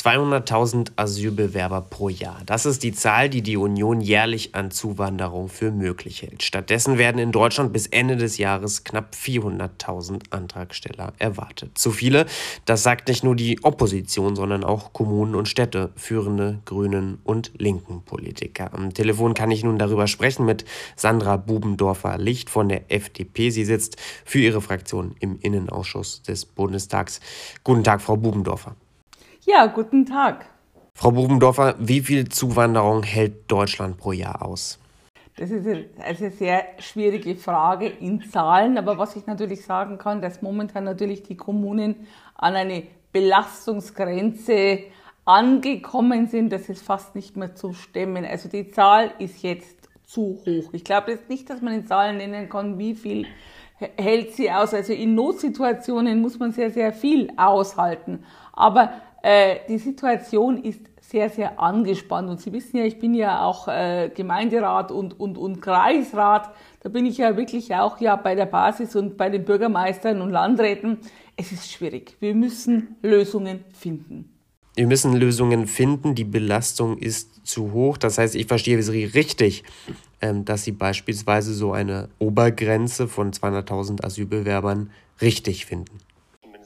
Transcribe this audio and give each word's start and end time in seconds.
200.000 0.00 0.92
Asylbewerber 0.96 1.82
pro 1.82 2.08
Jahr. 2.08 2.40
Das 2.46 2.64
ist 2.64 2.82
die 2.82 2.92
Zahl, 2.92 3.28
die 3.28 3.42
die 3.42 3.58
Union 3.58 4.00
jährlich 4.00 4.54
an 4.54 4.70
Zuwanderung 4.70 5.50
für 5.50 5.70
möglich 5.70 6.22
hält. 6.22 6.42
Stattdessen 6.42 6.96
werden 6.96 7.18
in 7.18 7.32
Deutschland 7.32 7.74
bis 7.74 7.86
Ende 7.86 8.16
des 8.16 8.38
Jahres 8.38 8.84
knapp 8.84 9.14
400.000 9.14 10.30
Antragsteller 10.30 11.12
erwartet. 11.18 11.76
Zu 11.76 11.90
viele, 11.90 12.24
das 12.64 12.82
sagt 12.82 13.08
nicht 13.08 13.24
nur 13.24 13.36
die 13.36 13.62
Opposition, 13.62 14.36
sondern 14.36 14.64
auch 14.64 14.94
Kommunen 14.94 15.34
und 15.34 15.48
Städte, 15.48 15.92
führende 15.96 16.60
Grünen 16.64 17.18
und 17.22 17.52
linken 17.58 18.02
Politiker. 18.02 18.72
Am 18.72 18.94
Telefon 18.94 19.34
kann 19.34 19.50
ich 19.50 19.64
nun 19.64 19.78
darüber 19.78 20.06
sprechen 20.06 20.46
mit 20.46 20.64
Sandra 20.96 21.36
Bubendorfer-Licht 21.36 22.48
von 22.48 22.70
der 22.70 22.90
FDP. 22.90 23.50
Sie 23.50 23.66
sitzt 23.66 23.98
für 24.24 24.38
ihre 24.38 24.62
Fraktion 24.62 25.14
im 25.20 25.38
Innenausschuss 25.40 26.22
des 26.22 26.46
Bundestags. 26.46 27.20
Guten 27.64 27.84
Tag, 27.84 28.00
Frau 28.00 28.16
Bubendorfer. 28.16 28.76
Ja, 29.46 29.66
guten 29.66 30.04
Tag. 30.04 30.44
Frau 30.94 31.12
Bubendorfer, 31.12 31.74
wie 31.78 32.00
viel 32.00 32.28
Zuwanderung 32.28 33.02
hält 33.02 33.50
Deutschland 33.50 33.96
pro 33.96 34.12
Jahr 34.12 34.44
aus? 34.44 34.78
Das 35.38 35.50
ist 35.50 35.66
eine 35.66 36.30
sehr 36.30 36.64
schwierige 36.78 37.34
Frage 37.36 37.86
in 37.86 38.20
Zahlen, 38.20 38.76
aber 38.76 38.98
was 38.98 39.16
ich 39.16 39.26
natürlich 39.26 39.64
sagen 39.64 39.96
kann, 39.96 40.20
dass 40.20 40.42
momentan 40.42 40.84
natürlich 40.84 41.22
die 41.22 41.38
Kommunen 41.38 42.06
an 42.34 42.54
eine 42.54 42.82
Belastungsgrenze 43.12 44.80
angekommen 45.24 46.26
sind, 46.26 46.52
das 46.52 46.68
ist 46.68 46.84
fast 46.84 47.14
nicht 47.14 47.38
mehr 47.38 47.54
zu 47.54 47.72
stemmen. 47.72 48.26
Also 48.26 48.50
die 48.50 48.70
Zahl 48.70 49.12
ist 49.18 49.42
jetzt 49.42 49.88
zu 50.04 50.38
hoch. 50.44 50.74
Ich 50.74 50.84
glaube 50.84 51.12
jetzt 51.12 51.30
nicht, 51.30 51.48
dass 51.48 51.62
man 51.62 51.72
in 51.72 51.86
Zahlen 51.86 52.18
nennen 52.18 52.50
kann, 52.50 52.78
wie 52.78 52.94
viel 52.94 53.26
hält 53.96 54.34
sie 54.34 54.50
aus. 54.50 54.74
Also 54.74 54.92
in 54.92 55.14
Notsituationen 55.14 56.20
muss 56.20 56.38
man 56.38 56.52
sehr, 56.52 56.70
sehr 56.70 56.92
viel 56.92 57.32
aushalten. 57.36 58.24
Aber 58.52 58.92
die 59.22 59.78
Situation 59.78 60.62
ist 60.62 60.80
sehr, 61.10 61.28
sehr 61.28 61.58
angespannt. 61.60 62.28
Und 62.30 62.40
Sie 62.40 62.52
wissen 62.52 62.76
ja, 62.76 62.84
ich 62.84 62.98
bin 62.98 63.14
ja 63.14 63.44
auch 63.44 63.68
äh, 63.68 64.10
Gemeinderat 64.14 64.92
und, 64.92 65.18
und, 65.18 65.36
und 65.36 65.60
Kreisrat. 65.60 66.50
Da 66.80 66.88
bin 66.88 67.04
ich 67.04 67.18
ja 67.18 67.36
wirklich 67.36 67.74
auch 67.74 68.00
ja 68.00 68.16
bei 68.16 68.34
der 68.34 68.46
Basis 68.46 68.94
und 68.96 69.16
bei 69.16 69.28
den 69.28 69.44
Bürgermeistern 69.44 70.22
und 70.22 70.30
Landräten. 70.30 70.98
Es 71.36 71.52
ist 71.52 71.70
schwierig. 71.70 72.16
Wir 72.20 72.34
müssen 72.34 72.96
Lösungen 73.02 73.64
finden. 73.72 74.32
Wir 74.76 74.86
müssen 74.86 75.14
Lösungen 75.14 75.66
finden. 75.66 76.14
Die 76.14 76.24
Belastung 76.24 76.96
ist 76.96 77.46
zu 77.46 77.72
hoch. 77.72 77.98
Das 77.98 78.18
heißt, 78.18 78.36
ich 78.36 78.46
verstehe 78.46 78.80
Sie 78.82 79.04
richtig, 79.04 79.64
ähm, 80.20 80.44
dass 80.44 80.62
Sie 80.62 80.72
beispielsweise 80.72 81.54
so 81.54 81.72
eine 81.72 82.08
Obergrenze 82.18 83.08
von 83.08 83.32
200.000 83.32 84.04
Asylbewerbern 84.04 84.90
richtig 85.20 85.66
finden. 85.66 85.98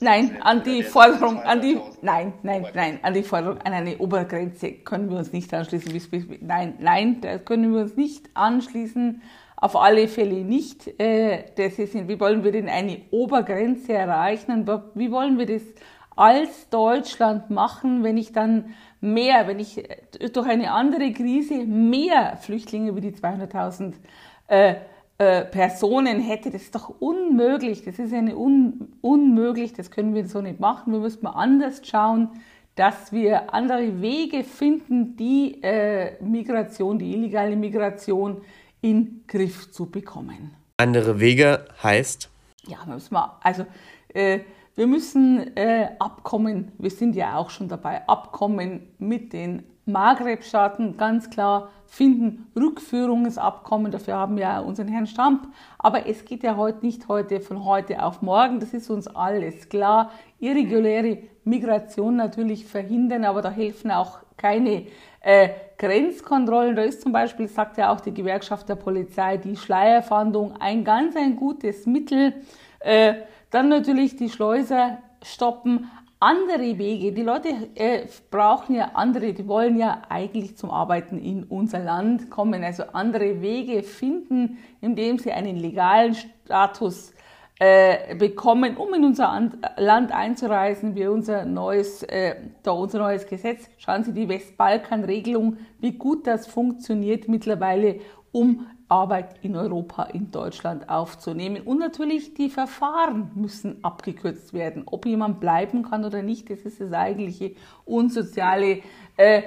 Nein, 0.00 0.38
an 0.42 0.62
die 0.62 0.82
Forderung, 0.82 1.40
an 1.40 1.60
die, 1.60 1.80
nein, 2.02 2.32
nein, 2.42 2.66
nein, 2.74 2.98
an 3.02 3.14
die 3.14 3.22
Forderung 3.22 3.58
an 3.58 3.72
eine 3.72 3.98
Obergrenze 3.98 4.72
können 4.72 5.10
wir 5.10 5.18
uns 5.18 5.32
nicht 5.32 5.52
anschließen. 5.54 6.38
Nein, 6.40 6.74
nein, 6.78 7.20
da 7.20 7.38
können 7.38 7.72
wir 7.72 7.82
uns 7.82 7.96
nicht 7.96 8.28
anschließen. 8.34 9.22
Auf 9.56 9.76
alle 9.76 10.08
Fälle 10.08 10.44
nicht. 10.44 11.00
Äh, 11.00 11.44
das 11.56 11.78
ist, 11.78 11.94
wie 11.94 12.20
wollen 12.20 12.44
wir 12.44 12.52
denn 12.52 12.68
eine 12.68 13.02
Obergrenze 13.10 13.94
erreichen? 13.94 14.66
Wie 14.94 15.10
wollen 15.10 15.38
wir 15.38 15.46
das 15.46 15.62
als 16.16 16.68
Deutschland 16.68 17.50
machen, 17.50 18.04
wenn 18.04 18.16
ich 18.16 18.32
dann 18.32 18.74
mehr, 19.00 19.46
wenn 19.46 19.58
ich 19.58 19.82
durch 20.32 20.46
eine 20.46 20.72
andere 20.72 21.12
Krise 21.12 21.64
mehr 21.64 22.36
Flüchtlinge 22.36 22.94
wie 22.94 23.00
die 23.00 23.12
200.000 23.12 23.94
äh, 24.48 24.74
äh, 25.18 25.44
Personen 25.44 26.20
hätte, 26.20 26.50
das 26.50 26.62
ist 26.62 26.74
doch 26.74 26.88
unmöglich. 27.00 27.84
Das 27.84 27.98
ist 27.98 28.12
eine 28.12 28.36
un 28.36 28.92
unmöglich, 29.00 29.72
das 29.72 29.90
können 29.90 30.14
wir 30.14 30.26
so 30.26 30.40
nicht 30.40 30.58
machen. 30.58 30.92
Wir 30.92 31.00
müssen 31.00 31.22
mal 31.22 31.30
anders 31.30 31.82
schauen, 31.84 32.30
dass 32.74 33.12
wir 33.12 33.54
andere 33.54 34.00
Wege 34.02 34.42
finden, 34.42 35.16
die 35.16 35.62
äh, 35.62 36.22
Migration, 36.22 36.98
die 36.98 37.12
illegale 37.12 37.54
Migration 37.54 38.40
in 38.80 39.22
Griff 39.28 39.70
zu 39.70 39.88
bekommen. 39.88 40.54
Andere 40.76 41.20
Wege 41.20 41.66
heißt? 41.82 42.28
Ja, 42.66 42.78
müssen 42.86 43.14
wir, 43.14 43.38
also 43.40 43.66
äh, 44.12 44.40
wir 44.74 44.88
müssen 44.88 45.56
äh, 45.56 45.90
Abkommen, 46.00 46.72
wir 46.78 46.90
sind 46.90 47.14
ja 47.14 47.36
auch 47.36 47.50
schon 47.50 47.68
dabei, 47.68 48.08
Abkommen 48.08 48.88
mit 48.98 49.32
den 49.32 49.62
Maghreb-Staaten 49.86 50.96
ganz 50.96 51.30
klar 51.30 51.70
finden 51.86 52.50
Rückführungsabkommen, 52.56 53.92
dafür 53.92 54.14
haben 54.14 54.36
wir 54.36 54.64
unseren 54.66 54.88
Herrn 54.88 55.06
Stamp. 55.06 55.46
Aber 55.78 56.06
es 56.06 56.24
geht 56.24 56.42
ja 56.42 56.56
heute 56.56 56.84
nicht 56.84 57.08
heute 57.08 57.40
von 57.40 57.64
heute 57.64 58.02
auf 58.02 58.22
morgen, 58.22 58.60
das 58.60 58.74
ist 58.74 58.90
uns 58.90 59.06
alles 59.06 59.68
klar. 59.68 60.10
Irreguläre 60.40 61.18
Migration 61.44 62.16
natürlich 62.16 62.66
verhindern, 62.66 63.24
aber 63.24 63.42
da 63.42 63.50
helfen 63.50 63.90
auch 63.90 64.18
keine 64.36 64.86
äh, 65.20 65.50
Grenzkontrollen. 65.78 66.76
Da 66.76 66.82
ist 66.82 67.02
zum 67.02 67.12
Beispiel, 67.12 67.48
sagt 67.48 67.78
ja 67.78 67.92
auch 67.92 68.00
die 68.00 68.14
Gewerkschaft 68.14 68.68
der 68.68 68.76
Polizei, 68.76 69.36
die 69.36 69.56
Schleierfahndung 69.56 70.56
ein 70.60 70.84
ganz 70.84 71.16
ein 71.16 71.36
gutes 71.36 71.86
Mittel. 71.86 72.34
Äh, 72.80 73.14
dann 73.50 73.68
natürlich 73.68 74.16
die 74.16 74.30
Schleuser 74.30 74.98
stoppen, 75.22 75.90
andere 76.24 76.78
Wege. 76.78 77.12
Die 77.12 77.22
Leute 77.22 77.50
äh, 77.74 78.06
brauchen 78.30 78.74
ja 78.74 78.92
andere, 78.94 79.34
die 79.34 79.46
wollen 79.46 79.76
ja 79.76 80.02
eigentlich 80.08 80.56
zum 80.56 80.70
Arbeiten 80.70 81.18
in 81.18 81.44
unser 81.44 81.80
Land 81.80 82.30
kommen, 82.30 82.64
also 82.64 82.84
andere 82.94 83.42
Wege 83.42 83.82
finden, 83.82 84.56
indem 84.80 85.18
sie 85.18 85.32
einen 85.32 85.56
legalen 85.56 86.14
Status 86.14 87.12
äh, 87.58 88.16
bekommen, 88.16 88.78
um 88.78 88.94
in 88.94 89.04
unser 89.04 89.50
Land 89.76 90.12
einzureisen, 90.12 90.94
wie 90.94 91.06
unser 91.06 91.44
neues, 91.44 92.02
äh, 92.04 92.36
da 92.62 92.70
unser 92.70 93.00
neues 93.00 93.26
Gesetz. 93.26 93.68
Schauen 93.76 94.02
Sie 94.02 94.14
die 94.14 94.28
Westbalkan-Regelung, 94.28 95.58
wie 95.78 95.92
gut 95.92 96.26
das 96.26 96.46
funktioniert 96.46 97.28
mittlerweile, 97.28 98.00
um 98.34 98.66
Arbeit 98.88 99.36
in 99.42 99.56
Europa, 99.56 100.02
in 100.04 100.30
Deutschland 100.30 100.88
aufzunehmen. 100.88 101.62
Und 101.62 101.78
natürlich 101.78 102.34
die 102.34 102.50
Verfahren 102.50 103.30
müssen 103.34 103.82
abgekürzt 103.82 104.52
werden. 104.52 104.82
Ob 104.86 105.06
jemand 105.06 105.40
bleiben 105.40 105.84
kann 105.84 106.04
oder 106.04 106.22
nicht, 106.22 106.50
das 106.50 106.60
ist 106.60 106.80
das 106.80 106.92
eigentliche 106.92 107.52
unsoziale, 107.84 108.80
äh, 109.16 109.42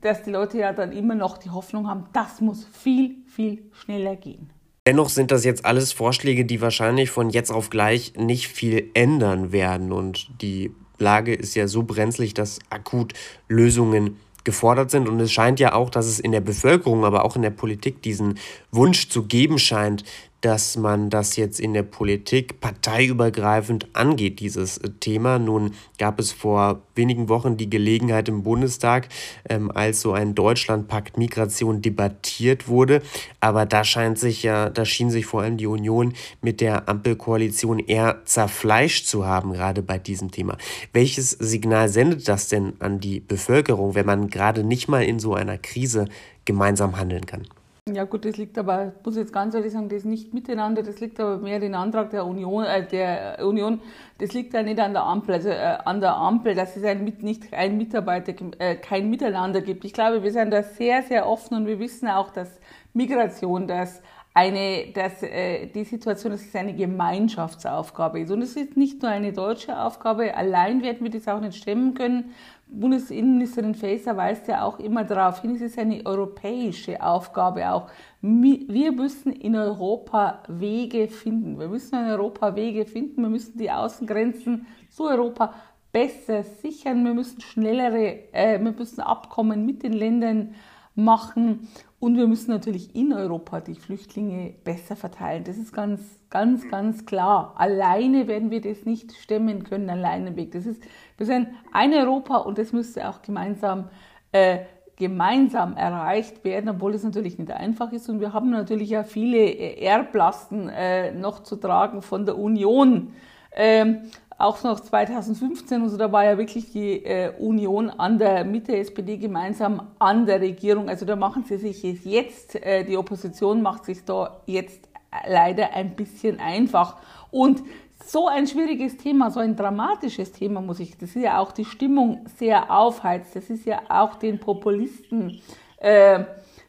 dass 0.00 0.22
die 0.22 0.30
Leute 0.30 0.58
ja 0.58 0.72
dann 0.72 0.92
immer 0.92 1.14
noch 1.14 1.38
die 1.38 1.50
Hoffnung 1.50 1.88
haben, 1.88 2.06
das 2.12 2.40
muss 2.40 2.66
viel, 2.66 3.16
viel 3.26 3.70
schneller 3.72 4.16
gehen. 4.16 4.50
Dennoch 4.86 5.08
sind 5.08 5.30
das 5.30 5.44
jetzt 5.44 5.64
alles 5.64 5.92
Vorschläge, 5.92 6.44
die 6.44 6.60
wahrscheinlich 6.60 7.10
von 7.10 7.30
jetzt 7.30 7.50
auf 7.50 7.70
gleich 7.70 8.14
nicht 8.16 8.48
viel 8.48 8.90
ändern 8.94 9.52
werden. 9.52 9.92
Und 9.92 10.42
die 10.42 10.74
Lage 10.98 11.34
ist 11.34 11.54
ja 11.54 11.68
so 11.68 11.84
brenzlig, 11.84 12.34
dass 12.34 12.58
akut 12.68 13.14
Lösungen 13.48 14.16
gefordert 14.44 14.90
sind. 14.90 15.08
Und 15.08 15.18
es 15.20 15.32
scheint 15.32 15.60
ja 15.60 15.72
auch, 15.72 15.90
dass 15.90 16.06
es 16.06 16.20
in 16.20 16.32
der 16.32 16.40
Bevölkerung, 16.40 17.04
aber 17.04 17.24
auch 17.24 17.36
in 17.36 17.42
der 17.42 17.50
Politik 17.50 18.02
diesen 18.02 18.38
Wunsch 18.70 19.08
zu 19.08 19.24
geben 19.24 19.58
scheint, 19.58 20.04
dass 20.44 20.76
man 20.76 21.08
das 21.08 21.36
jetzt 21.36 21.58
in 21.58 21.72
der 21.72 21.84
Politik 21.84 22.60
parteiübergreifend 22.60 23.88
angeht, 23.94 24.40
dieses 24.40 24.76
äh, 24.76 24.90
Thema. 25.00 25.38
Nun 25.38 25.72
gab 25.96 26.20
es 26.20 26.32
vor 26.32 26.82
wenigen 26.94 27.30
Wochen 27.30 27.56
die 27.56 27.70
Gelegenheit 27.70 28.28
im 28.28 28.42
Bundestag, 28.42 29.08
ähm, 29.48 29.70
als 29.74 30.02
so 30.02 30.12
ein 30.12 30.34
Deutschlandpakt 30.34 31.16
Migration 31.16 31.80
debattiert 31.80 32.68
wurde. 32.68 33.00
Aber 33.40 33.64
da 33.64 33.84
scheint 33.84 34.18
sich 34.18 34.42
ja, 34.42 34.68
da 34.68 34.84
schien 34.84 35.08
sich 35.08 35.24
vor 35.24 35.40
allem 35.40 35.56
die 35.56 35.66
Union 35.66 36.12
mit 36.42 36.60
der 36.60 36.90
Ampelkoalition 36.90 37.78
eher 37.78 38.20
zerfleischt 38.26 39.06
zu 39.06 39.24
haben, 39.24 39.54
gerade 39.54 39.80
bei 39.80 39.98
diesem 39.98 40.30
Thema. 40.30 40.58
Welches 40.92 41.30
Signal 41.30 41.88
sendet 41.88 42.28
das 42.28 42.48
denn 42.48 42.74
an 42.80 43.00
die 43.00 43.20
Bevölkerung, 43.20 43.94
wenn 43.94 44.04
man 44.04 44.28
gerade 44.28 44.62
nicht 44.62 44.88
mal 44.88 45.04
in 45.04 45.18
so 45.18 45.32
einer 45.32 45.56
Krise 45.56 46.04
gemeinsam 46.44 46.98
handeln 46.98 47.24
kann? 47.24 47.46
Ja 47.92 48.04
gut, 48.04 48.24
das 48.24 48.38
liegt 48.38 48.56
aber, 48.56 48.94
muss 49.04 49.14
ich 49.14 49.20
jetzt 49.20 49.32
ganz 49.34 49.54
ehrlich 49.54 49.74
sagen, 49.74 49.90
das 49.90 50.04
nicht 50.04 50.32
miteinander, 50.32 50.82
das 50.82 51.00
liegt 51.00 51.20
aber 51.20 51.36
mehr 51.36 51.60
den 51.60 51.74
Antrag 51.74 52.08
der 52.08 52.24
Union, 52.24 52.64
äh, 52.64 52.86
der 52.88 53.44
Union, 53.46 53.82
das 54.16 54.32
liegt 54.32 54.54
ja 54.54 54.62
nicht 54.62 54.80
an 54.80 54.94
der 54.94 55.02
Ampel, 55.02 55.34
also 55.34 55.50
äh, 55.50 55.76
an 55.84 56.00
der 56.00 56.16
Ampel, 56.16 56.54
dass 56.54 56.76
es 56.78 56.84
ein, 56.84 57.04
nicht 57.04 57.52
ein 57.52 57.76
Mitarbeiter, 57.76 58.32
äh, 58.58 58.76
kein 58.76 59.10
Miteinander 59.10 59.60
gibt. 59.60 59.84
Ich 59.84 59.92
glaube, 59.92 60.22
wir 60.22 60.32
sind 60.32 60.50
da 60.50 60.62
sehr, 60.62 61.02
sehr 61.02 61.28
offen 61.28 61.58
und 61.58 61.66
wir 61.66 61.78
wissen 61.78 62.08
auch, 62.08 62.30
dass 62.30 62.58
Migration, 62.94 63.66
dass 63.66 64.00
eine, 64.34 64.88
dass 64.92 65.22
äh, 65.22 65.66
die 65.66 65.84
Situation, 65.84 66.32
dass 66.32 66.44
es 66.44 66.54
eine 66.56 66.74
Gemeinschaftsaufgabe 66.74 68.20
ist. 68.20 68.32
Und 68.32 68.42
es 68.42 68.56
ist 68.56 68.76
nicht 68.76 69.00
nur 69.00 69.10
eine 69.10 69.32
deutsche 69.32 69.78
Aufgabe, 69.78 70.36
allein 70.36 70.82
werden 70.82 71.04
wir 71.04 71.10
das 71.10 71.28
auch 71.28 71.40
nicht 71.40 71.56
stemmen 71.56 71.94
können, 71.94 72.34
Bundesinnenministerin 72.66 73.74
Faeser 73.74 74.16
weist 74.16 74.48
ja 74.48 74.64
auch 74.64 74.78
immer 74.78 75.04
darauf 75.04 75.42
hin, 75.42 75.54
es 75.54 75.60
ist 75.60 75.78
eine 75.78 76.04
europäische 76.04 77.00
Aufgabe 77.00 77.70
auch. 77.70 77.88
Wir 78.20 78.90
müssen 78.92 79.32
in 79.32 79.54
Europa 79.54 80.42
Wege 80.48 81.08
finden. 81.08 81.58
Wir 81.58 81.68
müssen 81.68 81.94
in 81.94 82.10
Europa 82.10 82.56
Wege 82.56 82.86
finden. 82.86 83.22
Wir 83.22 83.28
müssen 83.28 83.58
die 83.58 83.70
Außengrenzen 83.70 84.66
zu 84.90 85.04
Europa 85.04 85.54
besser 85.92 86.42
sichern. 86.42 87.04
Wir 87.04 87.14
müssen 87.14 87.40
schnellere, 87.40 88.32
äh, 88.32 88.58
wir 88.58 88.72
müssen 88.72 89.00
Abkommen 89.00 89.64
mit 89.64 89.82
den 89.82 89.92
Ländern 89.92 90.54
machen 90.96 91.68
und 92.04 92.18
wir 92.18 92.26
müssen 92.26 92.50
natürlich 92.50 92.94
in 92.94 93.14
Europa 93.14 93.60
die 93.60 93.76
Flüchtlinge 93.76 94.52
besser 94.62 94.94
verteilen. 94.94 95.42
Das 95.44 95.56
ist 95.56 95.72
ganz, 95.72 96.02
ganz, 96.28 96.68
ganz 96.68 97.06
klar. 97.06 97.54
Alleine 97.56 98.28
werden 98.28 98.50
wir 98.50 98.60
das 98.60 98.84
nicht 98.84 99.14
stemmen 99.16 99.64
können, 99.64 99.88
alleine 99.88 100.36
weg. 100.36 100.52
Das 100.52 100.66
ist, 100.66 100.82
wir 101.16 101.24
sind 101.24 101.48
ein 101.72 101.94
Europa 101.94 102.36
und 102.36 102.58
das 102.58 102.74
müsste 102.74 103.08
auch 103.08 103.22
gemeinsam, 103.22 103.88
äh, 104.32 104.58
gemeinsam 104.96 105.78
erreicht 105.78 106.44
werden, 106.44 106.68
obwohl 106.68 106.92
es 106.92 107.04
natürlich 107.04 107.38
nicht 107.38 107.50
einfach 107.50 107.90
ist. 107.90 108.10
Und 108.10 108.20
wir 108.20 108.34
haben 108.34 108.50
natürlich 108.50 108.90
ja 108.90 109.02
viele 109.02 109.78
Erblasten 109.78 110.68
äh, 110.68 111.10
noch 111.10 111.42
zu 111.42 111.56
tragen 111.56 112.02
von 112.02 112.26
der 112.26 112.36
Union. 112.36 113.14
Ähm, 113.56 114.10
auch 114.38 114.62
noch 114.62 114.80
2015, 114.80 115.82
also 115.82 115.96
da 115.96 116.10
war 116.10 116.24
ja 116.24 116.38
wirklich 116.38 116.72
die 116.72 117.04
äh, 117.04 117.32
Union 117.38 117.90
an 117.90 118.18
der, 118.18 118.44
mit 118.44 118.68
der 118.68 118.80
SPD 118.80 119.16
gemeinsam 119.16 119.88
an 119.98 120.26
der 120.26 120.40
Regierung. 120.40 120.88
Also 120.88 121.06
da 121.06 121.16
machen 121.16 121.44
sie 121.44 121.56
sich 121.56 121.82
jetzt, 122.04 122.56
äh, 122.56 122.84
die 122.84 122.96
Opposition 122.96 123.62
macht 123.62 123.84
sich 123.84 124.04
da 124.04 124.40
jetzt 124.46 124.88
leider 125.26 125.72
ein 125.72 125.94
bisschen 125.94 126.40
einfach. 126.40 126.96
Und 127.30 127.62
so 128.04 128.28
ein 128.28 128.46
schwieriges 128.46 128.96
Thema, 128.96 129.30
so 129.30 129.40
ein 129.40 129.56
dramatisches 129.56 130.32
Thema, 130.32 130.60
muss 130.60 130.80
ich, 130.80 130.98
das 130.98 131.10
ist 131.10 131.22
ja 131.22 131.38
auch 131.38 131.52
die 131.52 131.64
Stimmung 131.64 132.26
sehr 132.36 132.70
aufheizt, 132.70 133.34
das 133.36 133.48
ist 133.50 133.64
ja 133.64 133.80
auch 133.88 134.16
den 134.16 134.38
Populisten, 134.40 135.40
äh, 135.78 136.24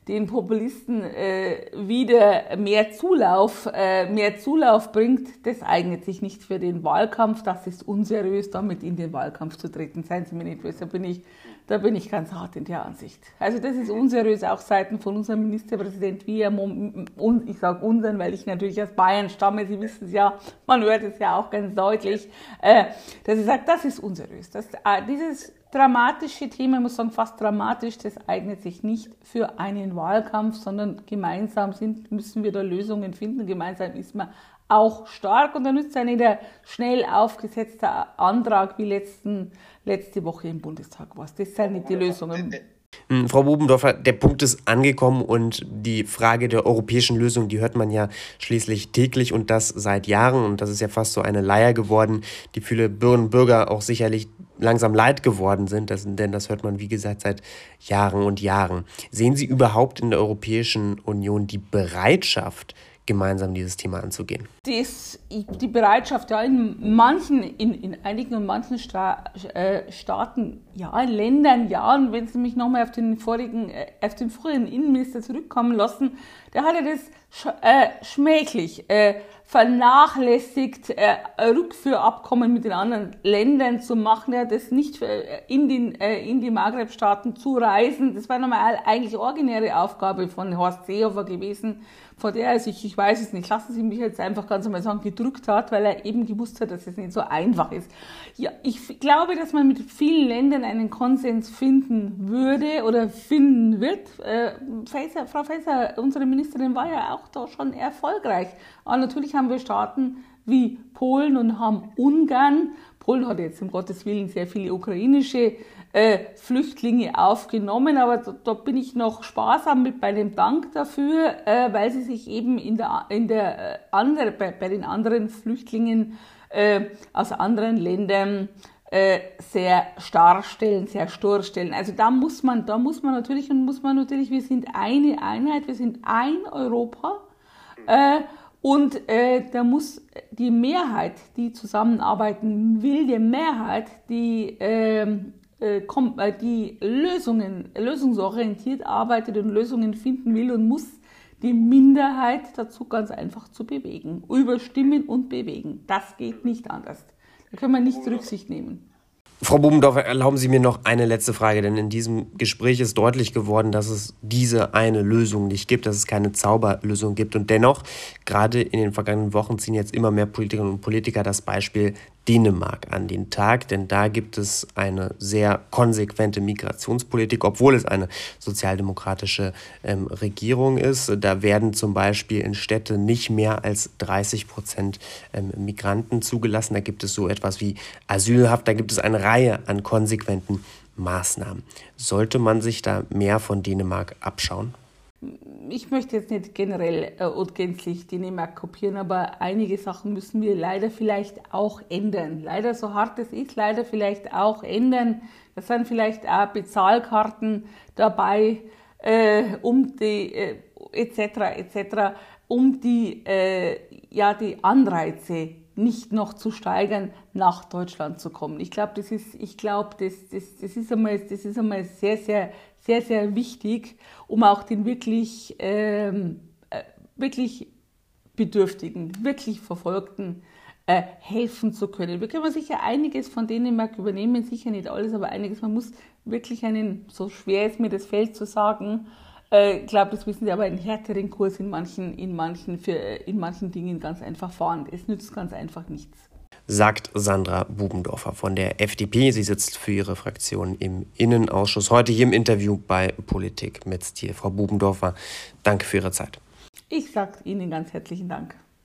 den 0.07 0.27
Populisten 0.27 1.01
äh, 1.01 1.71
wieder 1.75 2.55
mehr 2.57 2.91
Zulauf, 2.91 3.67
äh, 3.73 4.07
mehr 4.07 4.37
Zulauf 4.37 4.91
bringt, 4.91 5.45
das 5.47 5.63
eignet 5.63 6.05
sich 6.05 6.21
nicht 6.21 6.43
für 6.43 6.59
den 6.59 6.83
Wahlkampf. 6.83 7.41
Das 7.41 7.65
ist 7.65 7.87
unseriös, 7.87 8.51
damit 8.51 8.83
in 8.83 8.95
den 8.95 9.13
Wahlkampf 9.13 9.57
zu 9.57 9.67
treten. 9.71 10.03
Seien 10.03 10.25
Sie 10.25 10.35
mir 10.35 10.43
nicht 10.43 10.61
böse, 10.61 10.81
da 10.81 10.85
bin 10.85 11.03
ich, 11.03 11.23
da 11.65 11.79
bin 11.79 11.95
ich 11.95 12.11
ganz 12.11 12.31
hart 12.31 12.55
in 12.55 12.65
der 12.65 12.85
Ansicht. 12.85 13.19
Also 13.39 13.57
das 13.57 13.75
ist 13.75 13.89
unseriös, 13.89 14.43
auch 14.43 14.59
Seiten 14.59 14.99
von 14.99 15.15
unserem 15.15 15.41
Ministerpräsident, 15.41 16.27
wie 16.27 16.41
er, 16.41 16.53
und 16.53 17.49
ich 17.49 17.57
sage 17.57 17.83
unseren, 17.83 18.19
weil 18.19 18.35
ich 18.35 18.45
natürlich 18.45 18.79
aus 18.83 18.91
Bayern 18.91 19.29
stamme, 19.29 19.65
Sie 19.65 19.81
wissen 19.81 20.05
es 20.05 20.11
ja, 20.11 20.37
man 20.67 20.83
hört 20.83 21.01
es 21.01 21.17
ja 21.17 21.35
auch 21.35 21.49
ganz 21.49 21.73
deutlich, 21.73 22.29
äh, 22.61 22.85
dass 23.23 23.39
er 23.39 23.43
sagt, 23.43 23.67
das 23.67 23.85
ist 23.85 23.99
unseriös. 23.99 24.51
Das, 24.51 24.67
äh, 24.67 25.01
dieses 25.07 25.51
dramatische 25.75 26.49
Thema, 26.49 26.77
ich 26.77 26.83
muss 26.83 26.95
sagen, 26.95 27.11
fast 27.11 27.39
dramatisch, 27.39 27.97
das 27.97 28.15
eignet 28.27 28.61
sich 28.61 28.81
nicht 28.81 29.09
für 29.21 29.59
einen 29.59 29.95
Wahlkampf, 29.95 30.55
sondern 30.55 31.01
gemeinsam 31.05 31.73
sind, 31.73 32.11
müssen 32.11 32.43
wir 32.43 32.51
da 32.53 32.61
Lösungen 32.61 33.13
finden. 33.13 33.45
Gemeinsam 33.45 33.93
ist 33.93 34.15
man 34.15 34.29
auch 34.69 35.05
stark 35.07 35.53
und 35.53 35.63
dann 35.65 35.75
nützt 35.75 35.95
ein 35.97 36.17
der 36.17 36.39
schnell 36.63 37.05
aufgesetzte 37.05 37.89
Antrag 38.17 38.77
wie 38.77 38.85
letzten, 38.85 39.51
letzte 39.83 40.23
Woche 40.23 40.47
im 40.47 40.59
Bundestag 40.59 41.09
was. 41.15 41.35
Das 41.35 41.53
sind 41.53 41.73
nicht 41.73 41.89
die 41.89 41.95
Lösungen. 41.95 42.55
Hm, 43.09 43.29
Frau 43.29 43.43
Bubendorfer, 43.43 43.93
der 43.93 44.13
Punkt 44.13 44.41
ist 44.41 44.67
angekommen 44.67 45.21
und 45.21 45.65
die 45.69 46.05
Frage 46.05 46.47
der 46.47 46.65
europäischen 46.65 47.17
Lösung, 47.17 47.49
die 47.49 47.59
hört 47.59 47.75
man 47.75 47.91
ja 47.91 48.09
schließlich 48.39 48.91
täglich 48.91 49.33
und 49.33 49.49
das 49.49 49.67
seit 49.67 50.07
Jahren 50.07 50.43
und 50.45 50.61
das 50.61 50.69
ist 50.69 50.79
ja 50.79 50.87
fast 50.87 51.13
so 51.13 51.21
eine 51.21 51.41
Leier 51.41 51.73
geworden, 51.73 52.21
die 52.55 52.61
viele 52.61 52.89
Bürgerinnen 52.89 53.25
und 53.25 53.29
Bürger 53.31 53.69
auch 53.69 53.81
sicherlich 53.81 54.27
langsam 54.57 54.93
leid 54.93 55.23
geworden 55.23 55.67
sind, 55.67 55.89
das, 55.89 56.05
denn 56.05 56.31
das 56.31 56.49
hört 56.49 56.63
man, 56.63 56.79
wie 56.79 56.87
gesagt, 56.87 57.21
seit 57.21 57.41
Jahren 57.79 58.23
und 58.23 58.41
Jahren. 58.41 58.85
Sehen 59.11 59.35
Sie 59.35 59.45
überhaupt 59.45 59.99
in 59.99 60.11
der 60.11 60.19
Europäischen 60.19 60.99
Union 60.99 61.47
die 61.47 61.57
Bereitschaft, 61.57 62.75
gemeinsam 63.05 63.53
dieses 63.53 63.77
Thema 63.77 64.01
anzugehen? 64.01 64.47
Das, 64.65 65.19
die 65.29 65.67
Bereitschaft, 65.67 66.31
ja, 66.31 66.41
in 66.41 66.95
manchen, 66.95 67.43
in, 67.43 67.73
in 67.73 67.97
einigen 68.03 68.35
und 68.35 68.45
manchen 68.45 68.77
Sta 68.79 69.23
äh, 69.53 69.91
Staaten, 69.91 70.61
ja, 70.73 70.99
in 71.01 71.09
Ländern, 71.09 71.69
ja, 71.69 71.93
und 71.95 72.11
wenn 72.11 72.27
Sie 72.27 72.37
mich 72.37 72.55
nochmal 72.55 72.83
auf 72.83 72.91
den 72.91 73.17
vorigen, 73.17 73.69
äh, 73.69 73.87
auf 74.01 74.15
den 74.15 74.29
früheren 74.29 74.67
Innenminister 74.67 75.21
zurückkommen 75.21 75.73
lassen, 75.73 76.17
der 76.53 76.63
hatte 76.63 76.83
das 76.83 77.01
sch 77.29 77.47
äh, 77.61 78.03
schmählich 78.03 78.89
äh, 78.89 79.15
vernachlässigt, 79.43 80.89
äh, 80.89 81.17
Rückführabkommen 81.39 82.51
mit 82.51 82.65
den 82.65 82.71
anderen 82.71 83.15
Ländern 83.21 83.79
zu 83.79 83.95
machen, 83.95 84.33
ja, 84.33 84.45
das 84.45 84.71
nicht 84.71 85.01
äh, 85.01 85.41
in, 85.47 85.69
den, 85.69 85.99
äh, 86.01 86.27
in 86.27 86.41
die 86.41 86.49
Maghreb-Staaten 86.49 87.35
zu 87.35 87.57
reisen. 87.57 88.15
Das 88.15 88.27
war 88.27 88.39
nochmal 88.39 88.79
eigentlich 88.85 89.15
originäre 89.15 89.77
Aufgabe 89.77 90.27
von 90.29 90.57
Horst 90.57 90.87
Seehofer 90.87 91.25
gewesen, 91.25 91.85
vor 92.17 92.31
der 92.31 92.47
er 92.47 92.59
sich, 92.59 92.85
ich 92.85 92.97
weiß 92.97 93.21
es 93.21 93.33
nicht, 93.33 93.49
lassen 93.49 93.73
Sie 93.73 93.83
mich 93.83 93.99
jetzt 93.99 94.19
einfach 94.19 94.47
ganz 94.47 94.65
einmal 94.65 94.81
sagen, 94.81 95.01
gedrückt 95.01 95.47
hat, 95.47 95.71
weil 95.71 95.85
er 95.85 96.05
eben 96.05 96.25
gewusst 96.25 96.61
hat, 96.61 96.71
dass 96.71 96.87
es 96.87 96.95
nicht 96.95 97.11
so 97.11 97.21
einfach 97.21 97.71
ist. 97.71 97.91
Ja, 98.37 98.51
ich 98.63 98.99
glaube, 98.99 99.35
dass 99.35 99.51
man 99.51 99.67
mit 99.67 99.79
vielen 99.79 100.27
Ländern 100.29 100.63
einen 100.63 100.89
Konsens 100.89 101.49
finden 101.49 102.29
würde 102.29 102.83
oder 102.85 103.09
finden 103.09 103.81
wird. 103.81 104.07
Äh, 104.23 104.51
Faeser, 104.85 105.27
Frau 105.27 105.43
Faeser, 105.43 105.95
unsere 105.97 106.25
Ministerin, 106.25 106.73
war 106.73 106.89
ja 106.89 107.13
auch 107.13 107.27
da 107.27 107.47
schon 107.47 107.73
erfolgreich. 107.73 108.47
Aber 108.85 108.97
natürlich 108.97 109.35
haben 109.35 109.49
wir 109.49 109.59
Staaten 109.59 110.23
wie 110.45 110.77
Polen 110.93 111.35
und 111.35 111.59
haben 111.59 111.91
Ungarn. 111.97 112.69
Polen 112.99 113.27
hat 113.27 113.39
jetzt 113.39 113.61
um 113.61 113.71
Gottes 113.71 114.05
Willen 114.05 114.29
sehr 114.29 114.47
viele 114.47 114.73
ukrainische 114.73 115.53
äh, 115.95 116.35
Flüchtlinge 116.35 117.17
aufgenommen, 117.17 117.95
aber 117.95 118.17
da, 118.17 118.35
da, 118.43 118.53
bin 118.53 118.75
ich 118.75 118.95
noch 118.95 119.23
sparsam 119.23 119.81
mit 119.81 120.01
bei 120.01 120.11
dem 120.11 120.35
Dank 120.35 120.73
dafür, 120.73 121.47
äh, 121.47 121.71
weil 121.71 121.89
sie 121.89 122.01
sich 122.01 122.29
eben 122.29 122.57
in 122.57 122.75
der, 122.75 123.05
in 123.07 123.29
der 123.29 123.75
äh, 123.75 123.79
andere, 123.91 124.33
bei, 124.33 124.51
bei 124.51 124.67
den 124.67 124.83
anderen 124.83 125.29
Flüchtlingen 125.29 126.17
äh, 126.49 126.87
aus 127.13 127.31
anderen 127.31 127.77
Ländern 127.77 128.49
sehr 129.39 129.87
starr 129.97 130.43
stellen, 130.43 130.87
sehr 130.87 131.09
stur 131.09 131.43
stellen. 131.43 131.73
Also 131.73 131.91
da 131.91 132.11
muss 132.11 132.43
man, 132.43 132.65
da 132.65 132.77
muss 132.77 133.03
man 133.03 133.13
natürlich 133.13 133.49
und 133.49 133.65
muss 133.65 133.81
man 133.81 133.97
natürlich, 133.97 134.29
wir 134.29 134.41
sind 134.41 134.67
eine 134.73 135.21
Einheit, 135.21 135.67
wir 135.67 135.75
sind 135.75 135.99
ein 136.03 136.45
Europa. 136.49 137.19
Und 138.61 139.09
äh, 139.09 139.49
da 139.51 139.65
muss 139.65 140.01
die 140.31 140.51
Mehrheit, 140.51 141.15
die 141.35 141.51
zusammenarbeiten 141.51 142.81
will, 142.83 143.05
die 143.07 143.19
Mehrheit, 143.19 143.87
die 144.07 144.57
äh, 144.59 145.17
die 145.59 146.77
Lösungen, 146.81 147.69
lösungsorientiert 147.77 148.85
arbeitet 148.85 149.37
und 149.37 149.49
Lösungen 149.49 149.93
finden 149.93 150.35
will 150.35 150.51
und 150.51 150.67
muss 150.67 150.85
die 151.41 151.53
Minderheit 151.53 152.57
dazu 152.57 152.85
ganz 152.85 153.11
einfach 153.11 153.47
zu 153.49 153.65
bewegen. 153.65 154.23
Überstimmen 154.29 155.03
und 155.03 155.29
bewegen. 155.29 155.83
Das 155.87 156.17
geht 156.17 156.45
nicht 156.45 156.69
anders. 156.69 157.05
Da 157.51 157.57
können 157.57 157.73
wir 157.73 157.79
nicht 157.79 158.05
Rücksicht 158.07 158.49
nehmen. 158.49 158.89
Frau 159.41 159.59
Bubendorfer, 159.59 160.05
erlauben 160.05 160.37
Sie 160.37 160.47
mir 160.47 160.61
noch 160.61 160.85
eine 160.85 161.05
letzte 161.05 161.33
Frage, 161.33 161.61
denn 161.61 161.75
in 161.75 161.89
diesem 161.89 162.37
Gespräch 162.37 162.79
ist 162.79 162.97
deutlich 162.97 163.33
geworden, 163.33 163.71
dass 163.71 163.89
es 163.89 164.15
diese 164.21 164.73
eine 164.73 165.01
Lösung 165.01 165.49
nicht 165.49 165.67
gibt, 165.67 165.85
dass 165.85 165.97
es 165.97 166.07
keine 166.07 166.31
Zauberlösung 166.31 167.15
gibt. 167.15 167.35
Und 167.35 167.49
dennoch, 167.49 167.83
gerade 168.23 168.61
in 168.61 168.79
den 168.79 168.93
vergangenen 168.93 169.33
Wochen 169.33 169.59
ziehen 169.59 169.73
jetzt 169.73 169.93
immer 169.93 170.09
mehr 170.09 170.25
Politikerinnen 170.25 170.75
und 170.75 170.81
Politiker 170.81 171.21
das 171.21 171.41
Beispiel 171.41 171.95
Dänemark 172.27 172.87
an 172.91 173.07
den 173.07 173.29
Tag, 173.29 173.67
denn 173.67 173.87
da 173.87 174.07
gibt 174.07 174.37
es 174.37 174.67
eine 174.75 175.13
sehr 175.19 175.61
konsequente 175.69 176.41
Migrationspolitik, 176.41 177.43
obwohl 177.43 177.75
es 177.75 177.85
eine 177.85 178.09
sozialdemokratische 178.39 179.53
ähm, 179.83 180.07
Regierung 180.07 180.77
ist. 180.77 181.11
Da 181.19 181.41
werden 181.41 181.73
zum 181.73 181.93
Beispiel 181.93 182.41
in 182.41 182.55
Städte 182.55 182.97
nicht 182.97 183.29
mehr 183.29 183.63
als 183.63 183.91
30 183.99 184.47
Prozent 184.47 184.99
ähm, 185.33 185.51
Migranten 185.57 186.21
zugelassen. 186.21 186.73
Da 186.73 186.79
gibt 186.79 187.03
es 187.03 187.13
so 187.13 187.27
etwas 187.27 187.61
wie 187.61 187.75
Asylhaft, 188.07 188.67
da 188.67 188.73
gibt 188.73 188.91
es 188.91 188.99
eine 188.99 189.21
Reihe 189.21 189.59
an 189.67 189.83
konsequenten 189.83 190.63
Maßnahmen. 190.95 191.63
Sollte 191.97 192.39
man 192.39 192.61
sich 192.61 192.81
da 192.81 193.03
mehr 193.09 193.39
von 193.39 193.63
Dänemark 193.63 194.15
abschauen? 194.19 194.73
Ich 195.69 195.91
möchte 195.91 196.15
jetzt 196.15 196.29
nicht 196.31 196.53
generell 196.55 197.13
äh, 197.19 197.25
und 197.25 197.55
gänzlich 197.55 198.07
Dänemark 198.07 198.55
kopieren, 198.55 198.97
aber 198.97 199.41
einige 199.41 199.77
Sachen 199.77 200.13
müssen 200.13 200.41
wir 200.41 200.55
leider 200.55 200.89
vielleicht 200.89 201.53
auch 201.53 201.81
ändern. 201.89 202.41
Leider 202.43 202.73
so 202.73 202.93
hart 202.93 203.19
es 203.19 203.31
ist, 203.31 203.55
leider 203.55 203.85
vielleicht 203.85 204.33
auch 204.33 204.63
ändern. 204.63 205.21
Da 205.55 205.61
sind 205.61 205.87
vielleicht 205.87 206.27
auch 206.27 206.47
Bezahlkarten 206.47 207.65
dabei, 207.95 208.61
äh, 208.99 209.57
um 209.61 209.95
die 209.95 210.33
äh, 210.33 210.55
etc. 210.91 211.19
etc. 211.57 212.15
um 212.47 212.79
die 212.79 213.25
äh, 213.25 213.79
ja 214.09 214.33
die 214.33 214.63
Anreize 214.63 215.55
nicht 215.75 216.13
noch 216.13 216.33
zu 216.33 216.51
steigern, 216.51 217.11
nach 217.33 217.65
Deutschland 217.65 218.19
zu 218.19 218.29
kommen. 218.29 218.59
Ich 218.59 218.71
glaube, 218.71 218.93
das 218.95 219.11
ist, 219.11 219.35
ich 219.35 219.57
glaube, 219.57 219.91
das, 219.99 220.29
das, 220.29 220.57
das 220.57 220.77
ist 220.77 220.91
einmal, 220.91 221.19
das 221.19 221.45
ist 221.45 221.57
einmal 221.57 221.85
sehr, 221.85 222.17
sehr, 222.17 222.51
sehr, 222.79 223.01
sehr 223.01 223.35
wichtig, 223.35 223.97
um 224.27 224.43
auch 224.43 224.63
den 224.63 224.85
wirklich, 224.85 225.55
ähm, 225.59 226.39
äh, 226.69 226.83
wirklich 227.15 227.67
Bedürftigen, 228.35 229.23
wirklich 229.23 229.61
Verfolgten 229.61 230.43
äh, 230.87 231.01
helfen 231.19 231.73
zu 231.73 231.87
können. 231.87 232.21
Wir 232.21 232.27
können 232.27 232.51
sicher 232.51 232.83
einiges 232.83 233.27
von 233.27 233.47
Dänemark 233.47 233.97
übernehmen, 233.97 234.43
sicher 234.43 234.71
nicht 234.71 234.87
alles, 234.87 235.13
aber 235.13 235.29
einiges. 235.29 235.61
Man 235.61 235.73
muss 235.73 235.91
wirklich 236.25 236.65
einen, 236.65 237.05
so 237.09 237.29
schwer 237.29 237.65
ist 237.65 237.79
mir 237.79 237.89
das 237.89 238.05
Feld 238.05 238.35
zu 238.35 238.45
sagen, 238.45 239.07
äh, 239.55 239.79
ich 239.79 239.87
glaube, 239.87 240.11
das 240.11 240.27
wissen 240.27 240.45
Sie, 240.45 240.51
aber 240.51 240.63
einen 240.63 240.77
härteren 240.77 241.29
Kurs 241.29 241.59
in 241.59 241.69
manchen, 241.69 242.13
in 242.17 242.35
manchen, 242.35 242.77
für, 242.77 242.91
in 242.91 243.39
manchen 243.39 243.71
Dingen 243.71 243.99
ganz 243.99 244.21
einfach 244.21 244.51
fahren. 244.51 244.87
Es 244.91 245.07
nützt 245.07 245.33
ganz 245.33 245.53
einfach 245.53 245.87
nichts. 245.89 246.17
sagt 246.67 247.11
Sandra 247.13 247.63
Bubendorfer 247.65 248.33
von 248.33 248.55
der 248.55 248.81
FDP. 248.81 249.31
Sie 249.31 249.43
sitzt 249.43 249.77
für 249.77 249.91
ihre 249.91 250.15
Fraktion 250.15 250.75
im 250.79 251.05
Innenausschuss. 251.15 251.91
Heute 251.91 252.11
hier 252.11 252.25
im 252.25 252.33
Interview 252.33 252.77
bei 252.77 253.13
Politik 253.27 253.85
mit 253.85 254.03
Stil. 254.03 254.33
Frau 254.33 254.49
Bubendorfer, 254.49 255.15
danke 255.63 255.85
für 255.85 255.97
Ihre 255.97 256.11
Zeit. 256.11 256.39
Ich 256.89 257.11
sage 257.11 257.39
Ihnen 257.43 257.69
ganz 257.69 257.93
herzlichen 257.93 258.29
Dank. 258.29 258.55